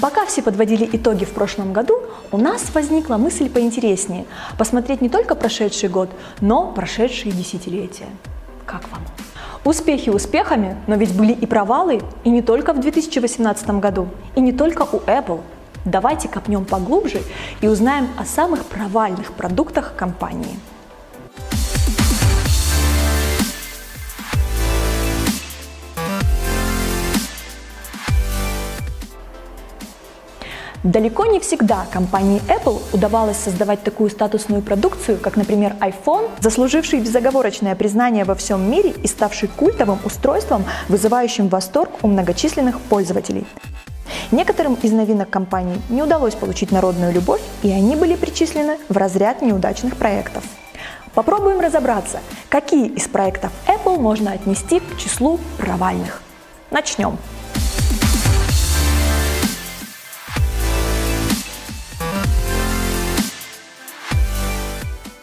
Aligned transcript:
Пока 0.00 0.24
все 0.24 0.40
подводили 0.42 0.88
итоги 0.90 1.26
в 1.26 1.32
прошлом 1.32 1.74
году, 1.74 2.00
у 2.32 2.38
нас 2.38 2.74
возникла 2.74 3.16
мысль 3.18 3.50
поинтереснее– 3.50 4.24
посмотреть 4.58 5.02
не 5.02 5.10
только 5.10 5.34
прошедший 5.34 5.90
год, 5.90 6.08
но 6.40 6.72
прошедшие 6.72 7.32
десятилетия. 7.32 8.08
Как 8.64 8.88
вам? 8.90 9.02
Успехи 9.62 10.08
успехами, 10.08 10.76
но 10.86 10.94
ведь 10.94 11.14
были 11.14 11.32
и 11.32 11.44
провалы, 11.44 12.00
и 12.24 12.30
не 12.30 12.40
только 12.40 12.72
в 12.72 12.80
2018 12.80 13.68
году, 13.80 14.08
и 14.34 14.40
не 14.40 14.52
только 14.52 14.82
у 14.82 15.00
Apple. 15.00 15.40
Давайте 15.84 16.28
копнем 16.28 16.64
поглубже 16.64 17.20
и 17.60 17.68
узнаем 17.68 18.08
о 18.16 18.24
самых 18.24 18.64
провальных 18.64 19.32
продуктах 19.32 19.94
компании. 19.96 20.58
Далеко 30.82 31.26
не 31.26 31.40
всегда 31.40 31.86
компании 31.92 32.40
Apple 32.48 32.80
удавалось 32.94 33.36
создавать 33.36 33.82
такую 33.82 34.08
статусную 34.08 34.62
продукцию, 34.62 35.18
как, 35.18 35.36
например, 35.36 35.76
iPhone, 35.80 36.30
заслуживший 36.40 37.00
безоговорочное 37.00 37.74
признание 37.74 38.24
во 38.24 38.34
всем 38.34 38.70
мире 38.70 38.88
и 38.90 39.06
ставший 39.06 39.50
культовым 39.50 39.98
устройством, 40.04 40.64
вызывающим 40.88 41.48
восторг 41.48 41.90
у 42.00 42.06
многочисленных 42.06 42.80
пользователей. 42.80 43.46
Некоторым 44.30 44.72
из 44.74 44.90
новинок 44.90 45.28
компании 45.28 45.82
не 45.90 46.02
удалось 46.02 46.34
получить 46.34 46.72
народную 46.72 47.12
любовь, 47.12 47.42
и 47.62 47.70
они 47.70 47.94
были 47.94 48.14
причислены 48.14 48.78
в 48.88 48.96
разряд 48.96 49.42
неудачных 49.42 49.96
проектов. 49.96 50.44
Попробуем 51.14 51.60
разобраться, 51.60 52.20
какие 52.48 52.86
из 52.86 53.06
проектов 53.06 53.52
Apple 53.66 53.98
можно 53.98 54.32
отнести 54.32 54.80
к 54.80 54.96
числу 54.96 55.38
провальных. 55.58 56.22
Начнем. 56.70 57.18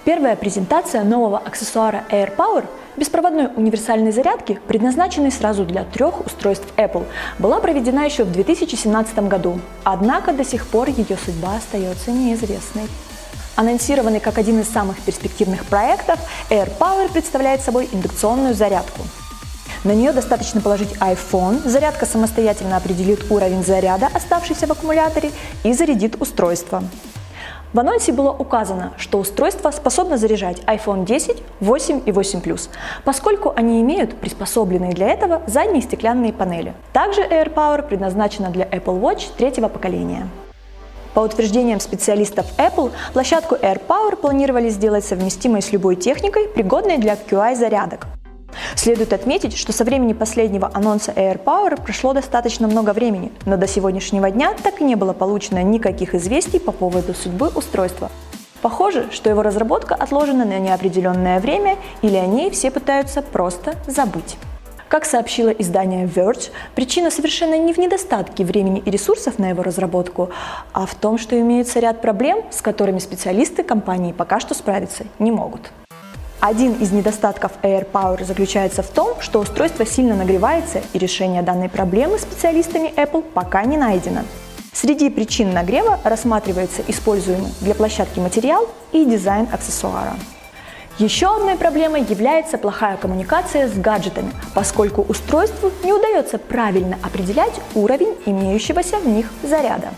Первая 0.07 0.37
презентация 0.37 1.03
нового 1.03 1.37
аксессуара 1.37 2.05
AirPower 2.09 2.63
беспроводной 2.95 3.49
универсальной 3.53 4.13
зарядки, 4.13 4.57
предназначенной 4.65 5.33
сразу 5.33 5.65
для 5.65 5.83
трех 5.83 6.25
устройств 6.25 6.65
Apple, 6.77 7.05
была 7.39 7.59
проведена 7.59 8.05
еще 8.05 8.23
в 8.23 8.31
2017 8.31 9.19
году, 9.27 9.59
однако 9.83 10.31
до 10.31 10.45
сих 10.45 10.65
пор 10.67 10.87
ее 10.87 11.17
судьба 11.17 11.57
остается 11.57 12.11
неизвестной. 12.11 12.87
Анонсированный 13.57 14.21
как 14.21 14.37
один 14.37 14.61
из 14.61 14.69
самых 14.69 14.97
перспективных 15.01 15.65
проектов, 15.65 16.17
AirPower 16.49 17.11
представляет 17.11 17.59
собой 17.59 17.89
индукционную 17.91 18.53
зарядку. 18.53 19.01
На 19.83 19.91
нее 19.91 20.13
достаточно 20.13 20.61
положить 20.61 20.93
iPhone, 21.01 21.67
зарядка 21.67 22.05
самостоятельно 22.05 22.77
определит 22.77 23.29
уровень 23.29 23.65
заряда, 23.65 24.07
оставшийся 24.13 24.67
в 24.67 24.71
аккумуляторе, 24.71 25.31
и 25.65 25.73
зарядит 25.73 26.21
устройство. 26.21 26.81
В 27.73 27.79
анонсе 27.79 28.13
было 28.13 28.31
указано, 28.31 28.93
что 28.97 29.19
устройство 29.19 29.71
способно 29.71 30.17
заряжать 30.17 30.59
iPhone 30.61 31.05
10, 31.05 31.43
8 31.59 32.01
и 32.05 32.11
8 32.11 32.39
Plus, 32.39 32.69
поскольку 33.03 33.51
они 33.55 33.81
имеют 33.81 34.15
приспособленные 34.15 34.93
для 34.93 35.09
этого 35.09 35.41
задние 35.47 35.81
стеклянные 35.81 36.31
панели. 36.31 36.73
Также 36.93 37.21
AirPower 37.21 37.85
предназначена 37.87 38.51
для 38.51 38.65
Apple 38.65 39.01
Watch 39.01 39.29
третьего 39.37 39.67
поколения. 39.67 40.29
По 41.13 41.21
утверждениям 41.21 41.79
специалистов 41.79 42.45
Apple, 42.57 42.91
площадку 43.11 43.55
AirPower 43.55 44.15
планировали 44.15 44.69
сделать 44.69 45.03
совместимой 45.03 45.61
с 45.61 45.71
любой 45.71 45.95
техникой, 45.95 46.47
пригодной 46.47 46.99
для 46.99 47.15
QI-зарядок. 47.15 48.07
Следует 48.77 49.11
отметить, 49.11 49.57
что 49.57 49.73
со 49.73 49.83
времени 49.83 50.13
последнего 50.13 50.69
анонса 50.71 51.11
AirPower 51.11 51.81
прошло 51.81 52.13
достаточно 52.13 52.67
много 52.67 52.91
времени, 52.91 53.31
но 53.45 53.57
до 53.57 53.67
сегодняшнего 53.67 54.29
дня 54.29 54.53
так 54.61 54.81
и 54.81 54.83
не 54.83 54.93
было 54.93 55.13
получено 55.13 55.63
никаких 55.63 56.13
известий 56.13 56.59
по 56.59 56.71
поводу 56.71 57.15
судьбы 57.15 57.49
устройства. 57.55 58.11
Похоже, 58.61 59.07
что 59.11 59.31
его 59.31 59.41
разработка 59.41 59.95
отложена 59.95 60.45
на 60.45 60.59
неопределенное 60.59 61.39
время 61.39 61.77
или 62.03 62.15
о 62.17 62.27
ней 62.27 62.51
все 62.51 62.69
пытаются 62.69 63.23
просто 63.23 63.73
забыть. 63.87 64.37
Как 64.87 65.05
сообщило 65.05 65.49
издание 65.49 66.05
Verge, 66.05 66.51
причина 66.75 67.09
совершенно 67.09 67.57
не 67.57 67.73
в 67.73 67.79
недостатке 67.79 68.45
времени 68.45 68.81
и 68.85 68.91
ресурсов 68.91 69.39
на 69.39 69.49
его 69.49 69.63
разработку, 69.63 70.29
а 70.71 70.85
в 70.85 70.93
том, 70.93 71.17
что 71.17 71.37
имеется 71.37 71.79
ряд 71.79 71.99
проблем, 71.99 72.43
с 72.51 72.61
которыми 72.61 72.99
специалисты 72.99 73.63
компании 73.63 74.13
пока 74.13 74.39
что 74.39 74.53
справиться 74.53 75.03
не 75.17 75.31
могут. 75.31 75.71
Один 76.39 76.73
из 76.73 76.91
недостатков 76.91 77.53
AirPower 77.63 78.23
заключается 78.23 78.83
в 78.83 78.89
том, 78.89 79.19
что 79.21 79.39
устройство 79.39 79.85
сильно 79.85 80.15
нагревается, 80.15 80.81
и 80.93 80.99
решение 80.99 81.41
данной 81.41 81.67
проблемы 81.67 82.19
специалистами 82.19 82.93
Apple 82.95 83.23
пока 83.23 83.63
не 83.65 83.75
найдено. 83.75 84.21
Среди 84.71 85.09
причин 85.09 85.51
нагрева 85.51 85.99
рассматривается 86.03 86.83
используемый 86.87 87.51
для 87.61 87.73
площадки 87.73 88.19
материал 88.19 88.69
и 88.91 89.03
дизайн 89.03 89.47
аксессуара. 89.51 90.13
Еще 90.99 91.35
одной 91.35 91.55
проблемой 91.55 92.01
является 92.01 92.59
плохая 92.59 92.97
коммуникация 92.97 93.67
с 93.67 93.73
гаджетами, 93.73 94.31
поскольку 94.53 95.01
устройству 95.01 95.71
не 95.83 95.93
удается 95.93 96.37
правильно 96.37 96.97
определять 97.03 97.53
уровень 97.73 98.15
имеющегося 98.27 98.97
в 98.97 99.07
них 99.07 99.31
заряда. 99.41 99.89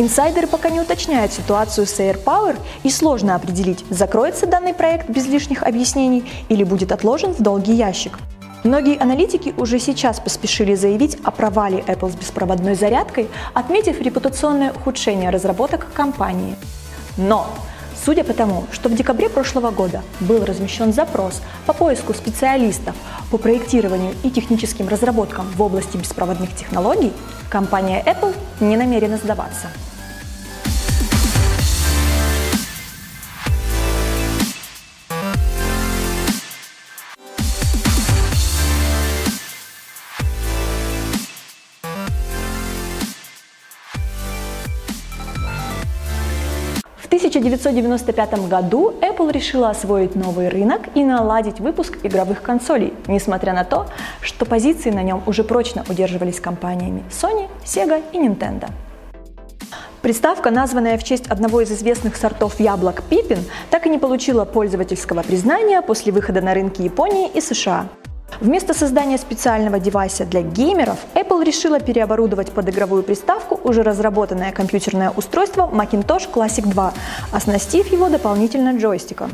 Инсайдеры 0.00 0.46
пока 0.46 0.70
не 0.70 0.80
уточняют 0.80 1.30
ситуацию 1.30 1.86
с 1.86 2.00
AirPower 2.00 2.56
и 2.84 2.88
сложно 2.88 3.34
определить, 3.34 3.84
закроется 3.90 4.46
данный 4.46 4.72
проект 4.72 5.10
без 5.10 5.26
лишних 5.26 5.62
объяснений 5.62 6.24
или 6.48 6.64
будет 6.64 6.90
отложен 6.90 7.34
в 7.34 7.42
долгий 7.42 7.74
ящик. 7.74 8.18
Многие 8.64 8.98
аналитики 8.98 9.52
уже 9.58 9.78
сейчас 9.78 10.18
поспешили 10.18 10.74
заявить 10.74 11.18
о 11.22 11.30
провале 11.30 11.84
Apple 11.86 12.12
с 12.12 12.14
беспроводной 12.14 12.76
зарядкой, 12.76 13.28
отметив 13.52 14.00
репутационное 14.00 14.72
ухудшение 14.72 15.28
разработок 15.28 15.86
компании. 15.92 16.56
Но 17.18 17.46
Судя 18.02 18.24
по 18.24 18.32
тому, 18.32 18.64
что 18.72 18.88
в 18.88 18.94
декабре 18.94 19.28
прошлого 19.28 19.70
года 19.70 20.00
был 20.20 20.42
размещен 20.46 20.90
запрос 20.90 21.42
по 21.66 21.74
поиску 21.74 22.14
специалистов 22.14 22.96
по 23.30 23.36
проектированию 23.36 24.14
и 24.22 24.30
техническим 24.30 24.88
разработкам 24.88 25.46
в 25.54 25.60
области 25.60 25.98
беспроводных 25.98 26.56
технологий, 26.56 27.12
компания 27.50 28.02
Apple 28.02 28.34
не 28.60 28.78
намерена 28.78 29.18
сдаваться. 29.18 29.66
1995 47.10 48.48
году 48.48 48.94
Apple 49.00 49.32
решила 49.32 49.70
освоить 49.70 50.14
новый 50.14 50.48
рынок 50.48 50.82
и 50.94 51.02
наладить 51.02 51.58
выпуск 51.58 51.98
игровых 52.04 52.40
консолей, 52.40 52.94
несмотря 53.08 53.52
на 53.52 53.64
то, 53.64 53.86
что 54.20 54.46
позиции 54.46 54.90
на 54.90 55.02
нем 55.02 55.20
уже 55.26 55.42
прочно 55.42 55.84
удерживались 55.88 56.38
компаниями 56.38 57.02
Sony, 57.10 57.48
Sega 57.64 58.00
и 58.12 58.18
Nintendo. 58.18 58.68
Приставка, 60.02 60.52
названная 60.52 60.96
в 60.98 61.02
честь 61.02 61.26
одного 61.26 61.62
из 61.62 61.72
известных 61.72 62.14
сортов 62.14 62.60
яблок 62.60 63.02
Пипин, 63.02 63.44
так 63.70 63.86
и 63.86 63.90
не 63.90 63.98
получила 63.98 64.44
пользовательского 64.44 65.22
признания 65.22 65.82
после 65.82 66.12
выхода 66.12 66.40
на 66.40 66.54
рынки 66.54 66.80
Японии 66.80 67.28
и 67.34 67.40
США. 67.40 67.88
Вместо 68.40 68.74
создания 68.74 69.18
специального 69.18 69.78
девайса 69.78 70.24
для 70.24 70.42
геймеров, 70.42 70.98
Apple 71.14 71.44
решила 71.44 71.80
переоборудовать 71.80 72.52
под 72.52 72.68
игровую 72.68 73.02
приставку 73.02 73.60
уже 73.64 73.82
разработанное 73.82 74.52
компьютерное 74.52 75.10
устройство 75.10 75.68
Macintosh 75.72 76.30
Classic 76.32 76.66
2, 76.66 76.94
оснастив 77.32 77.90
его 77.92 78.08
дополнительно 78.08 78.76
джойстиком. 78.76 79.30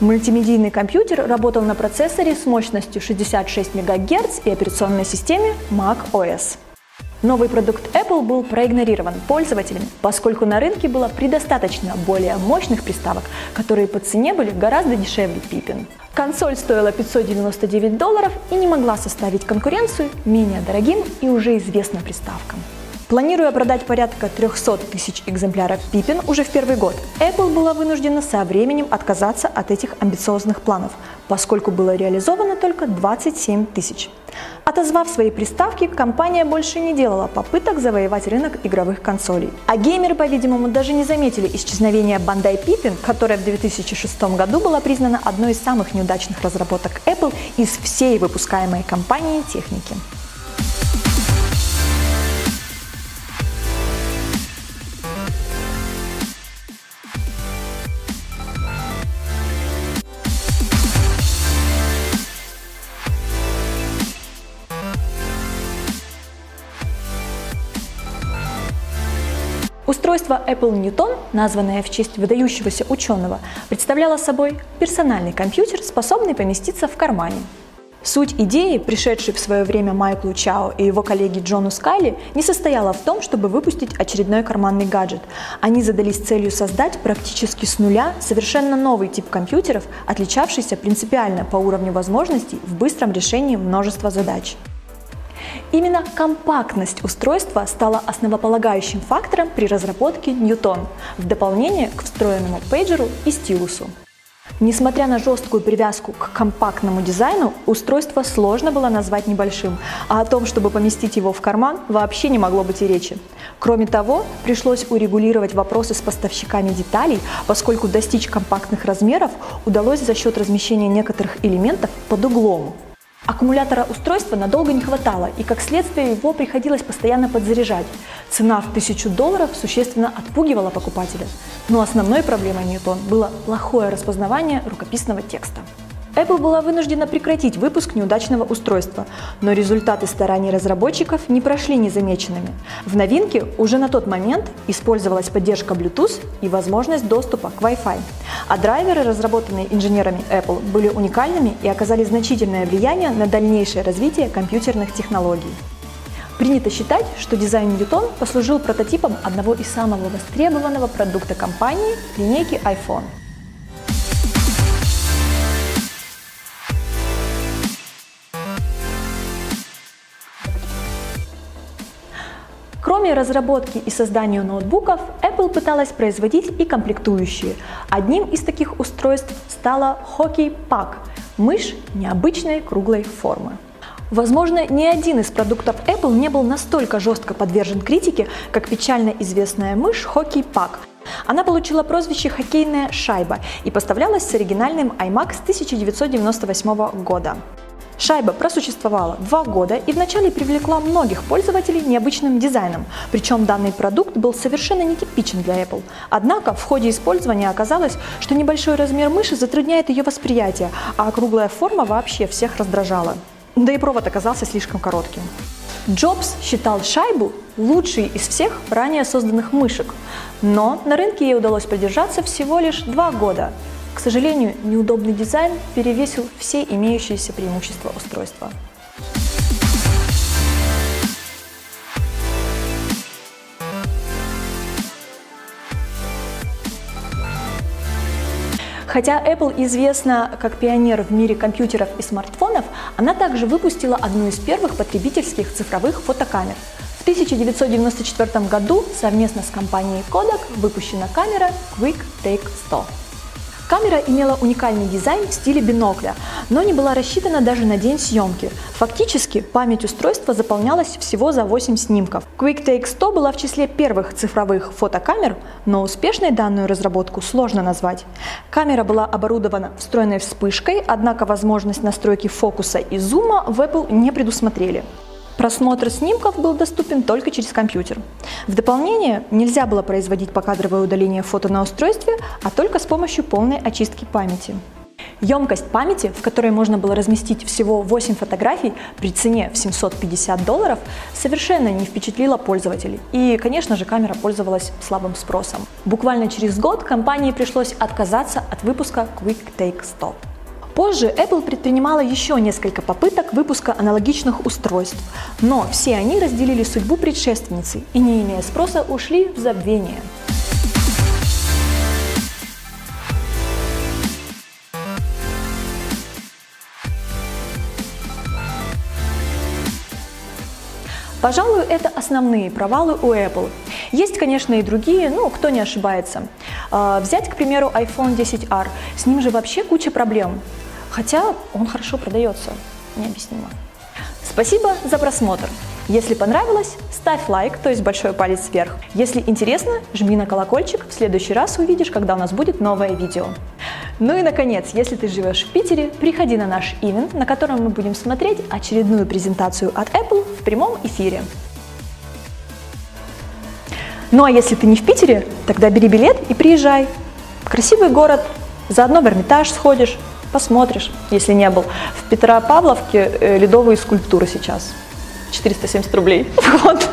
Мультимедийный 0.00 0.70
компьютер 0.70 1.26
работал 1.26 1.62
на 1.62 1.74
процессоре 1.74 2.34
с 2.34 2.46
мощностью 2.46 3.02
66 3.02 3.74
МГц 3.74 4.40
и 4.44 4.50
операционной 4.50 5.04
системе 5.04 5.54
Mac 5.70 5.98
OS. 6.12 6.56
Новый 7.22 7.50
продукт 7.50 7.94
Apple 7.94 8.22
был 8.22 8.42
проигнорирован 8.42 9.12
пользователями, 9.28 9.84
поскольку 10.00 10.46
на 10.46 10.58
рынке 10.58 10.88
было 10.88 11.08
предостаточно 11.08 11.94
более 12.06 12.36
мощных 12.36 12.82
приставок, 12.82 13.24
которые 13.52 13.86
по 13.88 13.98
цене 13.98 14.32
были 14.32 14.50
гораздо 14.50 14.96
дешевле 14.96 15.36
Pippin. 15.50 15.84
Консоль 16.14 16.56
стоила 16.56 16.92
599 16.92 17.98
долларов 17.98 18.32
и 18.50 18.54
не 18.54 18.66
могла 18.66 18.96
составить 18.96 19.44
конкуренцию 19.44 20.08
менее 20.24 20.62
дорогим 20.62 21.04
и 21.20 21.28
уже 21.28 21.58
известным 21.58 22.02
приставкам. 22.02 22.58
Планируя 23.10 23.50
продать 23.50 23.86
порядка 23.86 24.28
300 24.28 24.76
тысяч 24.92 25.24
экземпляров 25.26 25.80
Pippin 25.92 26.22
уже 26.28 26.44
в 26.44 26.48
первый 26.48 26.76
год, 26.76 26.94
Apple 27.18 27.52
была 27.52 27.74
вынуждена 27.74 28.22
со 28.22 28.44
временем 28.44 28.86
отказаться 28.88 29.48
от 29.48 29.72
этих 29.72 29.96
амбициозных 29.98 30.60
планов, 30.60 30.92
поскольку 31.26 31.72
было 31.72 31.96
реализовано 31.96 32.54
только 32.54 32.86
27 32.86 33.66
тысяч. 33.66 34.10
Отозвав 34.64 35.08
свои 35.08 35.32
приставки, 35.32 35.88
компания 35.88 36.44
больше 36.44 36.78
не 36.78 36.94
делала 36.94 37.26
попыток 37.26 37.80
завоевать 37.80 38.28
рынок 38.28 38.60
игровых 38.62 39.02
консолей. 39.02 39.50
А 39.66 39.76
геймеры, 39.76 40.14
по-видимому, 40.14 40.68
даже 40.68 40.92
не 40.92 41.02
заметили 41.02 41.50
исчезновения 41.52 42.20
Bandai 42.20 42.64
Pippin, 42.64 42.94
которая 43.04 43.38
в 43.38 43.44
2006 43.44 44.22
году 44.36 44.60
была 44.60 44.78
признана 44.80 45.20
одной 45.24 45.50
из 45.50 45.60
самых 45.60 45.94
неудачных 45.94 46.40
разработок 46.42 47.02
Apple 47.06 47.34
из 47.56 47.70
всей 47.70 48.20
выпускаемой 48.20 48.84
компанией 48.84 49.42
техники. 49.52 49.96
Устройство 69.90 70.40
Apple 70.46 70.70
Newton, 70.80 71.16
названное 71.32 71.82
в 71.82 71.90
честь 71.90 72.16
выдающегося 72.16 72.86
ученого, 72.88 73.40
представляло 73.68 74.18
собой 74.18 74.56
персональный 74.78 75.32
компьютер, 75.32 75.82
способный 75.82 76.32
поместиться 76.32 76.86
в 76.86 76.96
кармане. 76.96 77.34
Суть 78.04 78.36
идеи, 78.38 78.78
пришедшей 78.78 79.34
в 79.34 79.40
свое 79.40 79.64
время 79.64 79.92
Майклу 79.92 80.32
Чао 80.32 80.72
и 80.78 80.84
его 80.84 81.02
коллеге 81.02 81.40
Джону 81.40 81.72
Скайли, 81.72 82.16
не 82.36 82.42
состояла 82.42 82.92
в 82.92 82.98
том, 82.98 83.20
чтобы 83.20 83.48
выпустить 83.48 83.98
очередной 83.98 84.44
карманный 84.44 84.86
гаджет. 84.86 85.22
Они 85.60 85.82
задались 85.82 86.18
целью 86.24 86.52
создать 86.52 86.96
практически 87.00 87.64
с 87.64 87.80
нуля 87.80 88.14
совершенно 88.20 88.76
новый 88.76 89.08
тип 89.08 89.28
компьютеров, 89.28 89.82
отличавшийся 90.06 90.76
принципиально 90.76 91.44
по 91.44 91.56
уровню 91.56 91.90
возможностей 91.90 92.60
в 92.64 92.76
быстром 92.76 93.10
решении 93.10 93.56
множества 93.56 94.10
задач. 94.10 94.56
Именно 95.72 96.04
компактность 96.14 97.04
устройства 97.04 97.64
стала 97.66 98.02
основополагающим 98.06 99.00
фактором 99.00 99.48
при 99.54 99.66
разработке 99.66 100.32
Newton 100.32 100.86
в 101.18 101.26
дополнение 101.26 101.90
к 101.94 102.02
встроенному 102.02 102.60
пейджеру 102.70 103.08
и 103.24 103.30
стилусу. 103.30 103.86
Несмотря 104.58 105.06
на 105.06 105.18
жесткую 105.18 105.62
привязку 105.62 106.12
к 106.12 106.32
компактному 106.32 107.00
дизайну, 107.00 107.54
устройство 107.64 108.22
сложно 108.22 108.70
было 108.70 108.90
назвать 108.90 109.26
небольшим, 109.26 109.78
а 110.08 110.20
о 110.20 110.26
том, 110.26 110.44
чтобы 110.44 110.68
поместить 110.68 111.16
его 111.16 111.32
в 111.32 111.40
карман, 111.40 111.80
вообще 111.88 112.28
не 112.28 112.38
могло 112.38 112.62
быть 112.62 112.82
и 112.82 112.86
речи. 112.86 113.16
Кроме 113.58 113.86
того, 113.86 114.26
пришлось 114.44 114.84
урегулировать 114.90 115.54
вопросы 115.54 115.94
с 115.94 116.02
поставщиками 116.02 116.70
деталей, 116.70 117.20
поскольку 117.46 117.88
достичь 117.88 118.26
компактных 118.26 118.84
размеров 118.84 119.30
удалось 119.64 120.00
за 120.00 120.14
счет 120.14 120.36
размещения 120.36 120.88
некоторых 120.88 121.42
элементов 121.42 121.88
под 122.10 122.24
углом. 122.26 122.74
Аккумулятора 123.26 123.86
устройства 123.88 124.34
надолго 124.36 124.72
не 124.72 124.80
хватало, 124.80 125.30
и 125.36 125.42
как 125.42 125.60
следствие 125.60 126.12
его 126.12 126.32
приходилось 126.32 126.82
постоянно 126.82 127.28
подзаряжать. 127.28 127.86
Цена 128.30 128.60
в 128.60 128.70
1000 128.70 129.10
долларов 129.10 129.50
существенно 129.54 130.08
отпугивала 130.08 130.70
покупателя. 130.70 131.26
Но 131.68 131.82
основной 131.82 132.22
проблемой 132.22 132.64
Ньютон 132.64 132.98
было 133.08 133.30
плохое 133.44 133.90
распознавание 133.90 134.62
рукописного 134.66 135.20
текста. 135.20 135.60
Apple 136.20 136.38
была 136.38 136.60
вынуждена 136.60 137.06
прекратить 137.06 137.56
выпуск 137.56 137.94
неудачного 137.94 138.44
устройства, 138.44 139.06
но 139.40 139.52
результаты 139.52 140.06
стараний 140.06 140.50
разработчиков 140.50 141.30
не 141.30 141.40
прошли 141.40 141.76
незамеченными. 141.76 142.50
В 142.84 142.94
новинке 142.94 143.46
уже 143.56 143.78
на 143.78 143.88
тот 143.88 144.06
момент 144.06 144.44
использовалась 144.66 145.30
поддержка 145.30 145.72
Bluetooth 145.72 146.20
и 146.42 146.48
возможность 146.48 147.08
доступа 147.08 147.50
к 147.50 147.62
Wi-Fi, 147.62 147.98
а 148.48 148.58
драйверы, 148.58 149.02
разработанные 149.02 149.74
инженерами 149.74 150.22
Apple, 150.30 150.60
были 150.60 150.88
уникальными 150.88 151.56
и 151.62 151.68
оказали 151.68 152.04
значительное 152.04 152.66
влияние 152.66 153.08
на 153.08 153.26
дальнейшее 153.26 153.82
развитие 153.82 154.28
компьютерных 154.28 154.92
технологий. 154.92 155.54
Принято 156.38 156.68
считать, 156.68 157.06
что 157.18 157.36
дизайн 157.36 157.70
Newton 157.76 158.10
послужил 158.18 158.58
прототипом 158.58 159.16
одного 159.22 159.54
из 159.54 159.68
самого 159.68 160.10
востребованного 160.10 160.86
продукта 160.86 161.34
компании– 161.34 161.96
линейки 162.18 162.60
iPhone– 162.64 163.04
Кроме 172.82 173.12
разработки 173.12 173.76
и 173.78 173.90
создания 173.90 174.42
ноутбуков, 174.42 175.00
Apple 175.20 175.52
пыталась 175.52 175.90
производить 175.90 176.46
и 176.58 176.64
комплектующие. 176.64 177.54
Одним 177.90 178.24
из 178.24 178.40
таких 178.40 178.80
устройств 178.80 179.34
стала 179.48 179.98
Hockey 180.16 180.56
Pack– 180.70 180.94
мышь 181.36 181.74
необычной 181.94 182.62
круглой 182.62 183.02
формы. 183.02 183.52
Возможно, 184.10 184.66
ни 184.66 184.84
один 184.84 185.20
из 185.20 185.30
продуктов 185.30 185.76
Apple 185.86 186.14
не 186.14 186.30
был 186.30 186.42
настолько 186.42 187.00
жестко 187.00 187.34
подвержен 187.34 187.82
критике, 187.82 188.28
как 188.50 188.68
печально 188.68 189.10
известная 189.18 189.76
мышь 189.76 190.08
Hockey 190.12 190.44
Pack. 190.50 190.70
Она 191.26 191.44
получила 191.44 191.82
прозвище 191.82 192.30
«хоккейная 192.30 192.90
шайба» 192.92 193.38
и 193.64 193.70
поставлялась 193.70 194.26
с 194.26 194.34
оригинальным 194.34 194.92
iMac 194.98 195.34
с 195.34 195.40
1998 195.40 197.02
года. 197.02 197.36
Шайба 198.00 198.32
просуществовала 198.32 199.16
два 199.20 199.44
года 199.44 199.74
и 199.76 199.92
вначале 199.92 200.30
привлекла 200.30 200.80
многих 200.80 201.22
пользователей 201.22 201.82
необычным 201.82 202.38
дизайном, 202.38 202.86
причем 203.12 203.44
данный 203.44 203.72
продукт 203.72 204.16
был 204.16 204.32
совершенно 204.32 204.82
нетипичен 204.82 205.42
для 205.42 205.62
Apple. 205.62 205.82
Однако 206.08 206.54
в 206.54 206.62
ходе 206.62 206.88
использования 206.88 207.50
оказалось, 207.50 207.98
что 208.20 208.34
небольшой 208.34 208.76
размер 208.76 209.10
мыши 209.10 209.36
затрудняет 209.36 209.90
ее 209.90 210.02
восприятие, 210.02 210.70
а 210.96 211.10
круглая 211.12 211.48
форма 211.48 211.84
вообще 211.84 212.26
всех 212.26 212.56
раздражала. 212.56 213.16
Да 213.54 213.70
и 213.70 213.76
провод 213.76 214.06
оказался 214.06 214.46
слишком 214.46 214.80
коротким. 214.80 215.22
Джобс 215.86 216.36
считал 216.42 216.82
шайбу 216.82 217.32
лучшей 217.58 218.06
из 218.06 218.28
всех 218.28 218.62
ранее 218.70 219.04
созданных 219.04 219.52
мышек, 219.52 219.94
но 220.40 220.80
на 220.86 220.96
рынке 220.96 221.26
ей 221.26 221.34
удалось 221.34 221.66
продержаться 221.66 222.22
всего 222.22 222.60
лишь 222.60 222.80
два 222.82 223.10
года, 223.10 223.52
к 223.94 224.00
сожалению, 224.00 224.54
неудобный 224.64 225.12
дизайн 225.12 225.52
перевесил 225.74 226.28
все 226.38 226.62
имеющиеся 226.62 227.32
преимущества 227.32 227.92
устройства. 227.96 228.50
Хотя 238.90 239.22
Apple 239.24 239.54
известна 239.66 240.36
как 240.40 240.56
пионер 240.56 241.02
в 241.02 241.12
мире 241.12 241.36
компьютеров 241.36 241.88
и 241.98 242.02
смартфонов, 242.02 242.64
она 242.96 243.14
также 243.14 243.46
выпустила 243.46 243.94
одну 243.94 244.26
из 244.26 244.38
первых 244.40 244.74
потребительских 244.76 245.54
цифровых 245.54 246.02
фотокамер. 246.02 246.56
В 246.98 247.02
1994 247.02 248.46
году 248.46 248.84
совместно 249.00 249.42
с 249.42 249.50
компанией 249.50 250.02
Kodak 250.10 250.40
выпущена 250.56 251.06
камера 251.14 251.50
Quick 251.78 251.98
Take 252.24 252.46
100. 252.66 252.84
Камера 253.70 253.98
имела 253.98 254.36
уникальный 254.40 254.88
дизайн 254.88 255.28
в 255.28 255.32
стиле 255.32 255.60
бинокля, 255.60 256.16
но 256.48 256.60
не 256.64 256.72
была 256.72 256.92
рассчитана 256.92 257.40
даже 257.40 257.64
на 257.64 257.76
день 257.76 258.00
съемки. 258.00 258.50
Фактически, 258.72 259.42
память 259.42 259.84
устройства 259.84 260.34
заполнялась 260.34 260.96
всего 260.98 261.30
за 261.30 261.44
8 261.44 261.76
снимков. 261.76 262.24
QuickTake 262.36 262.84
100 262.84 263.12
была 263.12 263.30
в 263.30 263.36
числе 263.36 263.68
первых 263.68 264.12
цифровых 264.12 264.72
фотокамер, 264.72 265.36
но 265.66 265.82
успешной 265.82 266.32
данную 266.32 266.66
разработку 266.66 267.22
сложно 267.22 267.62
назвать. 267.62 268.06
Камера 268.50 268.82
была 268.82 269.04
оборудована 269.04 269.70
встроенной 269.78 270.18
вспышкой, 270.18 270.82
однако 270.84 271.24
возможность 271.24 271.84
настройки 271.84 272.26
фокуса 272.26 272.80
и 272.80 272.98
зума 272.98 273.44
в 273.46 273.60
Apple 273.60 273.92
не 273.92 274.10
предусмотрели. 274.10 274.82
Просмотр 275.40 275.88
снимков 275.88 276.38
был 276.38 276.52
доступен 276.52 277.02
только 277.02 277.30
через 277.30 277.50
компьютер. 277.54 277.96
В 278.46 278.54
дополнение 278.54 279.24
нельзя 279.30 279.64
было 279.64 279.80
производить 279.80 280.32
покадровое 280.32 280.82
удаление 280.82 281.22
фото 281.22 281.50
на 281.50 281.62
устройстве, 281.62 282.12
а 282.42 282.50
только 282.50 282.78
с 282.78 282.84
помощью 282.84 283.24
полной 283.24 283.56
очистки 283.56 284.04
памяти. 284.04 284.54
Емкость 285.22 285.64
памяти, 285.70 286.12
в 286.14 286.20
которой 286.20 286.50
можно 286.50 286.76
было 286.76 286.94
разместить 286.94 287.46
всего 287.46 287.80
8 287.80 288.16
фотографий 288.16 288.74
при 288.98 289.12
цене 289.12 289.50
в 289.50 289.56
750 289.56 290.44
долларов, 290.44 290.78
совершенно 291.14 291.68
не 291.68 291.86
впечатлила 291.86 292.36
пользователей. 292.36 293.00
И, 293.12 293.38
конечно 293.38 293.76
же, 293.76 293.86
камера 293.86 294.12
пользовалась 294.12 294.72
слабым 294.86 295.14
спросом. 295.14 295.66
Буквально 295.86 296.28
через 296.28 296.58
год 296.58 296.84
компании 296.84 297.32
пришлось 297.32 297.72
отказаться 297.78 298.42
от 298.50 298.62
выпуска 298.62 299.08
Quick 299.18 299.38
Take 299.56 299.80
Stop. 299.80 300.16
Позже 300.74 301.06
Apple 301.06 301.42
предпринимала 301.42 302.00
еще 302.00 302.40
несколько 302.40 302.82
попыток 302.82 303.32
выпуска 303.32 303.74
аналогичных 303.76 304.46
устройств, 304.46 304.98
но 305.40 305.66
все 305.70 305.96
они 305.96 306.18
разделили 306.18 306.62
судьбу 306.62 306.96
предшественницы 306.96 307.82
и, 307.92 307.98
не 307.98 308.22
имея 308.22 308.42
спроса, 308.42 308.84
ушли 308.88 309.28
в 309.28 309.38
забвение. 309.38 310.00
Пожалуй, 321.20 321.64
это 321.68 321.90
основные 321.90 322.50
провалы 322.50 322.94
у 322.94 323.12
Apple. 323.12 323.50
Есть, 323.92 324.16
конечно, 324.16 324.54
и 324.54 324.62
другие, 324.62 325.10
ну, 325.10 325.28
кто 325.28 325.50
не 325.50 325.60
ошибается. 325.60 326.28
А, 326.70 327.00
взять, 327.00 327.28
к 327.28 327.36
примеру, 327.36 327.70
iPhone 327.74 328.16
10R. 328.16 328.68
С 328.96 329.04
ним 329.04 329.20
же 329.20 329.28
вообще 329.28 329.62
куча 329.62 329.90
проблем. 329.90 330.40
Хотя 330.90 331.34
он 331.54 331.66
хорошо 331.66 331.98
продается, 331.98 332.50
необъяснимо. 332.96 333.48
Спасибо 334.22 334.74
за 334.84 334.98
просмотр. 334.98 335.48
Если 335.88 336.14
понравилось, 336.14 336.76
ставь 336.92 337.28
лайк, 337.28 337.58
то 337.58 337.68
есть 337.68 337.82
большой 337.82 338.12
палец 338.12 338.48
вверх. 338.52 338.76
Если 338.94 339.24
интересно, 339.26 339.72
жми 339.92 340.16
на 340.16 340.26
колокольчик, 340.26 340.86
в 340.88 340.92
следующий 340.92 341.32
раз 341.32 341.58
увидишь, 341.58 341.90
когда 341.90 342.14
у 342.14 342.18
нас 342.18 342.32
будет 342.32 342.60
новое 342.60 342.92
видео. 342.92 343.26
Ну 343.98 344.16
и 344.16 344.22
наконец, 344.22 344.70
если 344.72 344.96
ты 344.96 345.08
живешь 345.08 345.44
в 345.44 345.52
Питере, 345.52 345.88
приходи 345.88 346.36
на 346.36 346.46
наш 346.46 346.76
ивент, 346.80 347.12
на 347.12 347.26
котором 347.26 347.64
мы 347.64 347.70
будем 347.70 347.94
смотреть 347.94 348.38
очередную 348.50 349.04
презентацию 349.04 349.72
от 349.74 349.90
Apple 349.90 350.24
в 350.38 350.44
прямом 350.44 350.78
эфире. 350.84 351.22
Ну 354.12 354.24
а 354.24 354.30
если 354.30 354.54
ты 354.54 354.66
не 354.66 354.76
в 354.76 354.84
Питере, 354.84 355.26
тогда 355.46 355.70
бери 355.70 355.88
билет 355.88 356.16
и 356.28 356.34
приезжай. 356.34 356.88
Красивый 357.44 357.90
город, 357.90 358.24
заодно 358.68 359.00
в 359.00 359.06
Эрмитаж 359.06 359.50
сходишь, 359.50 359.98
Посмотришь, 360.32 360.90
если 361.10 361.32
не 361.32 361.50
был. 361.50 361.64
В 361.96 362.08
Петропавловке 362.08 363.10
э, 363.20 363.38
ледовые 363.38 363.76
скульптуры 363.76 364.26
сейчас. 364.26 364.72
470 365.32 365.94
рублей. 365.94 366.28
Вот. 366.62 366.88